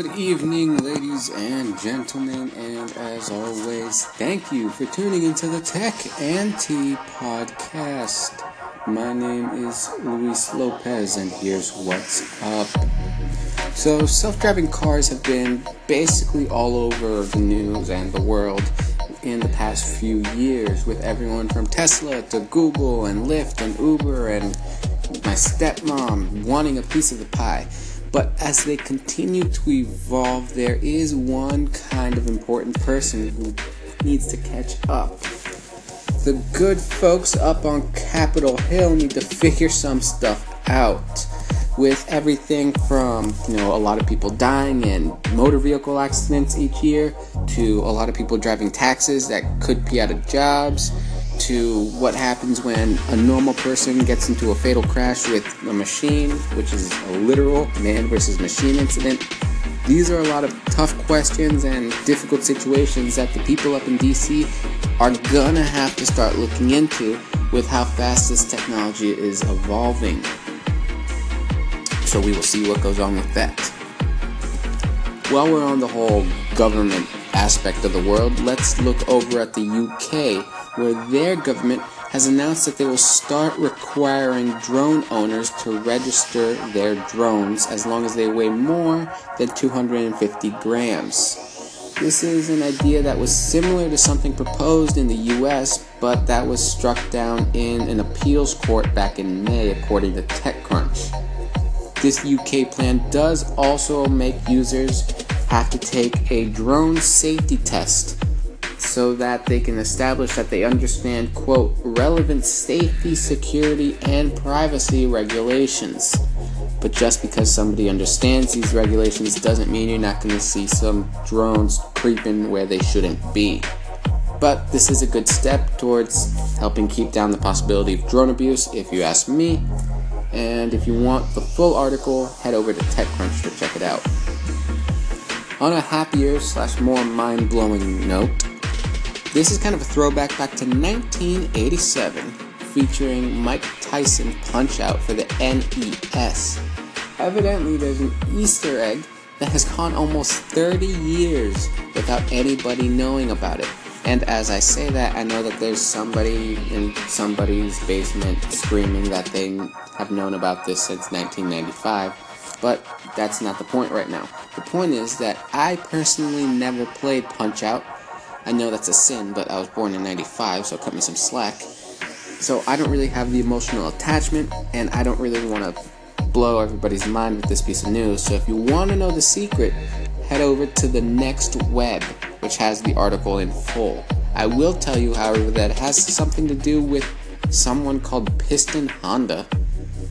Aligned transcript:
Good 0.00 0.16
evening, 0.16 0.78
ladies 0.78 1.28
and 1.28 1.78
gentlemen, 1.78 2.50
and 2.56 2.90
as 2.96 3.28
always, 3.28 4.06
thank 4.06 4.50
you 4.50 4.70
for 4.70 4.86
tuning 4.86 5.24
into 5.24 5.46
the 5.46 5.60
Tech 5.60 5.94
and 6.18 6.58
Tea 6.58 6.94
podcast. 7.18 8.40
My 8.86 9.12
name 9.12 9.50
is 9.68 9.90
Luis 10.02 10.54
Lopez, 10.54 11.18
and 11.18 11.30
here's 11.30 11.74
what's 11.74 12.42
up. 12.42 12.66
So, 13.74 14.06
self 14.06 14.40
driving 14.40 14.68
cars 14.68 15.06
have 15.08 15.22
been 15.22 15.62
basically 15.86 16.48
all 16.48 16.76
over 16.78 17.20
the 17.24 17.38
news 17.38 17.90
and 17.90 18.10
the 18.10 18.22
world 18.22 18.62
in 19.22 19.40
the 19.40 19.50
past 19.50 20.00
few 20.00 20.22
years, 20.30 20.86
with 20.86 21.02
everyone 21.02 21.46
from 21.50 21.66
Tesla 21.66 22.22
to 22.22 22.40
Google 22.48 23.04
and 23.04 23.26
Lyft 23.26 23.60
and 23.60 23.78
Uber 23.78 24.28
and 24.28 24.56
my 25.26 25.34
stepmom 25.34 26.42
wanting 26.46 26.78
a 26.78 26.82
piece 26.82 27.12
of 27.12 27.18
the 27.18 27.26
pie. 27.36 27.66
But 28.12 28.32
as 28.40 28.64
they 28.64 28.76
continue 28.76 29.44
to 29.44 29.70
evolve, 29.70 30.54
there 30.54 30.76
is 30.82 31.14
one 31.14 31.68
kind 31.68 32.16
of 32.16 32.28
important 32.28 32.80
person 32.80 33.28
who 33.28 33.54
needs 34.04 34.26
to 34.28 34.36
catch 34.36 34.76
up. 34.88 35.20
The 36.24 36.42
good 36.52 36.78
folks 36.78 37.36
up 37.36 37.64
on 37.64 37.90
Capitol 37.92 38.56
Hill 38.56 38.94
need 38.94 39.12
to 39.12 39.20
figure 39.20 39.68
some 39.68 40.00
stuff 40.00 40.46
out. 40.68 41.26
With 41.78 42.04
everything 42.08 42.72
from, 42.88 43.32
you 43.48 43.56
know, 43.56 43.74
a 43.74 43.78
lot 43.78 43.98
of 44.00 44.06
people 44.06 44.28
dying 44.28 44.82
in 44.82 45.16
motor 45.32 45.58
vehicle 45.58 45.98
accidents 45.98 46.58
each 46.58 46.82
year 46.82 47.14
to 47.48 47.78
a 47.80 47.92
lot 47.92 48.08
of 48.08 48.14
people 48.14 48.36
driving 48.36 48.70
taxis 48.70 49.28
that 49.28 49.44
could 49.62 49.88
be 49.88 50.00
out 50.00 50.10
of 50.10 50.26
jobs 50.26 50.90
to 51.40 51.84
what 51.98 52.14
happens 52.14 52.62
when 52.62 52.98
a 53.08 53.16
normal 53.16 53.54
person 53.54 53.98
gets 54.04 54.28
into 54.28 54.50
a 54.50 54.54
fatal 54.54 54.82
crash 54.82 55.26
with 55.26 55.46
a 55.62 55.72
machine, 55.72 56.30
which 56.54 56.72
is 56.74 56.92
a 56.92 57.12
literal 57.12 57.66
man 57.80 58.06
versus 58.08 58.38
machine 58.38 58.76
incident. 58.76 59.26
These 59.86 60.10
are 60.10 60.18
a 60.18 60.28
lot 60.28 60.44
of 60.44 60.52
tough 60.66 60.96
questions 61.06 61.64
and 61.64 61.90
difficult 62.04 62.42
situations 62.42 63.16
that 63.16 63.32
the 63.32 63.40
people 63.40 63.74
up 63.74 63.88
in 63.88 63.96
DC 63.96 64.44
are 65.00 65.12
gonna 65.32 65.62
have 65.62 65.96
to 65.96 66.04
start 66.04 66.36
looking 66.36 66.72
into 66.72 67.18
with 67.52 67.66
how 67.66 67.84
fast 67.84 68.28
this 68.28 68.48
technology 68.48 69.10
is 69.10 69.42
evolving. 69.42 70.22
So 72.04 72.20
we 72.20 72.32
will 72.32 72.42
see 72.42 72.68
what 72.68 72.82
goes 72.82 73.00
on 73.00 73.16
with 73.16 73.32
that. 73.32 73.58
While 75.30 75.50
we're 75.50 75.64
on 75.64 75.80
the 75.80 75.88
whole 75.88 76.26
government 76.54 77.06
aspect 77.34 77.84
of 77.86 77.94
the 77.94 78.02
world, 78.02 78.38
let's 78.40 78.78
look 78.82 79.08
over 79.08 79.40
at 79.40 79.54
the 79.54 79.62
UK 79.62 80.59
where 80.76 80.94
their 81.08 81.36
government 81.36 81.82
has 82.10 82.26
announced 82.26 82.66
that 82.66 82.76
they 82.76 82.84
will 82.84 82.96
start 82.96 83.56
requiring 83.58 84.50
drone 84.58 85.04
owners 85.10 85.50
to 85.62 85.78
register 85.80 86.54
their 86.72 86.94
drones 87.08 87.66
as 87.68 87.86
long 87.86 88.04
as 88.04 88.14
they 88.14 88.28
weigh 88.28 88.48
more 88.48 89.12
than 89.38 89.48
250 89.48 90.50
grams. 90.60 91.94
This 92.00 92.22
is 92.22 92.48
an 92.48 92.62
idea 92.62 93.02
that 93.02 93.18
was 93.18 93.34
similar 93.34 93.90
to 93.90 93.98
something 93.98 94.34
proposed 94.34 94.96
in 94.96 95.06
the 95.06 95.14
US, 95.14 95.86
but 96.00 96.26
that 96.26 96.46
was 96.46 96.60
struck 96.60 96.98
down 97.10 97.46
in 97.52 97.82
an 97.82 98.00
appeals 98.00 98.54
court 98.54 98.92
back 98.94 99.18
in 99.18 99.44
May, 99.44 99.70
according 99.70 100.14
to 100.14 100.22
TechCrunch. 100.22 101.12
This 102.00 102.24
UK 102.24 102.72
plan 102.72 103.08
does 103.10 103.52
also 103.56 104.06
make 104.06 104.34
users 104.48 105.10
have 105.48 105.68
to 105.70 105.78
take 105.78 106.30
a 106.32 106.48
drone 106.48 106.96
safety 106.96 107.58
test 107.58 108.24
so 108.90 109.14
that 109.14 109.46
they 109.46 109.60
can 109.60 109.78
establish 109.78 110.34
that 110.34 110.50
they 110.50 110.64
understand, 110.64 111.32
quote, 111.32 111.72
relevant 111.84 112.44
safety, 112.44 113.14
security, 113.14 113.96
and 114.02 114.34
privacy 114.34 115.06
regulations. 115.06 116.16
But 116.80 116.90
just 116.90 117.22
because 117.22 117.54
somebody 117.54 117.88
understands 117.88 118.52
these 118.52 118.74
regulations 118.74 119.40
doesn't 119.40 119.70
mean 119.70 119.88
you're 119.88 119.98
not 119.98 120.20
going 120.20 120.34
to 120.34 120.40
see 120.40 120.66
some 120.66 121.08
drones 121.24 121.78
creeping 121.94 122.50
where 122.50 122.66
they 122.66 122.80
shouldn't 122.80 123.20
be. 123.32 123.62
But 124.40 124.72
this 124.72 124.90
is 124.90 125.02
a 125.02 125.06
good 125.06 125.28
step 125.28 125.78
towards 125.78 126.34
helping 126.58 126.88
keep 126.88 127.12
down 127.12 127.30
the 127.30 127.38
possibility 127.38 127.94
of 127.94 128.08
drone 128.08 128.30
abuse, 128.30 128.74
if 128.74 128.90
you 128.92 129.02
ask 129.02 129.28
me. 129.28 129.62
And 130.32 130.74
if 130.74 130.88
you 130.88 131.00
want 131.00 131.32
the 131.36 131.40
full 131.40 131.76
article, 131.76 132.26
head 132.26 132.54
over 132.54 132.72
to 132.72 132.80
TechCrunch 132.80 133.42
to 133.44 133.56
check 133.56 133.76
it 133.76 133.82
out. 133.82 134.04
On 135.60 135.74
a 135.74 135.80
happier 135.80 136.40
slash 136.40 136.80
more 136.80 137.04
mind 137.04 137.50
blowing 137.50 138.08
note, 138.08 138.30
this 139.32 139.52
is 139.52 139.58
kind 139.58 139.74
of 139.74 139.80
a 139.80 139.84
throwback 139.84 140.30
back 140.36 140.50
to 140.56 140.64
1987, 140.64 142.24
featuring 142.72 143.36
Mike 143.36 143.64
Tyson 143.80 144.34
Punch 144.50 144.80
Out 144.80 145.00
for 145.00 145.12
the 145.12 145.24
NES. 145.38 146.60
Evidently, 147.18 147.76
there's 147.76 148.00
an 148.00 148.12
Easter 148.34 148.80
egg 148.80 149.04
that 149.38 149.48
has 149.50 149.64
gone 149.76 149.94
almost 149.94 150.32
30 150.32 150.86
years 150.86 151.68
without 151.94 152.20
anybody 152.32 152.88
knowing 152.88 153.30
about 153.30 153.60
it. 153.60 153.68
And 154.04 154.24
as 154.24 154.50
I 154.50 154.58
say 154.58 154.90
that, 154.90 155.14
I 155.14 155.22
know 155.22 155.42
that 155.42 155.60
there's 155.60 155.80
somebody 155.80 156.54
in 156.74 156.94
somebody's 157.06 157.78
basement 157.86 158.42
screaming 158.44 159.04
that 159.10 159.26
they 159.26 159.56
have 159.96 160.10
known 160.10 160.34
about 160.34 160.64
this 160.66 160.82
since 160.82 161.12
1995. 161.12 162.58
But 162.60 162.84
that's 163.16 163.40
not 163.40 163.58
the 163.58 163.64
point 163.64 163.92
right 163.92 164.08
now. 164.08 164.28
The 164.56 164.62
point 164.62 164.92
is 164.92 165.18
that 165.18 165.38
I 165.52 165.76
personally 165.76 166.46
never 166.46 166.84
played 166.86 167.24
Punch 167.24 167.62
Out 167.62 167.84
I 168.46 168.52
know 168.52 168.70
that's 168.70 168.88
a 168.88 168.92
sin, 168.92 169.32
but 169.32 169.50
I 169.50 169.58
was 169.58 169.68
born 169.68 169.94
in 169.94 170.02
95, 170.02 170.66
so 170.66 170.78
cut 170.78 170.94
me 170.94 171.00
some 171.00 171.16
slack. 171.16 171.54
So 172.40 172.62
I 172.66 172.76
don't 172.76 172.90
really 172.90 173.08
have 173.08 173.30
the 173.32 173.40
emotional 173.40 173.88
attachment, 173.88 174.52
and 174.72 174.90
I 174.90 175.02
don't 175.02 175.20
really 175.20 175.46
want 175.46 175.76
to 175.76 175.82
blow 176.24 176.60
everybody's 176.60 177.06
mind 177.06 177.36
with 177.36 177.46
this 177.46 177.60
piece 177.60 177.82
of 177.82 177.92
news. 177.92 178.22
So 178.22 178.34
if 178.34 178.48
you 178.48 178.56
want 178.56 178.90
to 178.90 178.96
know 178.96 179.10
the 179.10 179.20
secret, 179.20 179.72
head 180.26 180.40
over 180.40 180.64
to 180.66 180.88
the 180.88 181.00
next 181.00 181.62
web, 181.64 182.02
which 182.40 182.56
has 182.56 182.80
the 182.80 182.94
article 182.94 183.38
in 183.38 183.50
full. 183.50 184.04
I 184.34 184.46
will 184.46 184.72
tell 184.72 184.96
you, 184.96 185.12
however, 185.12 185.50
that 185.50 185.72
it 185.72 185.78
has 185.78 185.96
something 185.96 186.46
to 186.48 186.54
do 186.54 186.80
with 186.82 187.04
someone 187.50 188.00
called 188.00 188.38
Piston 188.38 188.88
Honda 188.88 189.46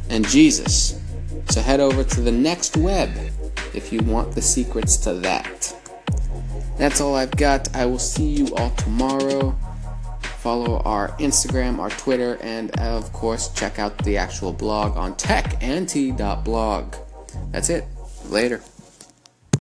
and 0.09 0.27
Jesus. 0.27 0.99
So 1.49 1.61
head 1.61 1.79
over 1.79 2.03
to 2.03 2.21
the 2.21 2.31
next 2.31 2.77
web 2.77 3.09
if 3.73 3.91
you 3.91 4.01
want 4.01 4.35
the 4.35 4.41
secrets 4.41 4.97
to 4.97 5.13
that. 5.15 5.58
That's 6.79 7.01
all 7.01 7.13
I've 7.13 7.35
got. 7.35 7.75
I 7.75 7.85
will 7.85 7.99
see 7.99 8.23
you 8.25 8.55
all 8.55 8.69
tomorrow. 8.71 9.51
Follow 10.37 10.79
our 10.83 11.09
Instagram, 11.17 11.77
our 11.77 11.89
Twitter, 11.89 12.37
and 12.41 12.71
of 12.79 13.11
course, 13.11 13.49
check 13.53 13.79
out 13.79 13.97
the 14.05 14.15
actual 14.15 14.53
blog 14.53 14.95
on 14.95 15.15
techandtea.blog. 15.15 16.95
That's 17.51 17.69
it. 17.69 17.83
Later. 18.29 18.61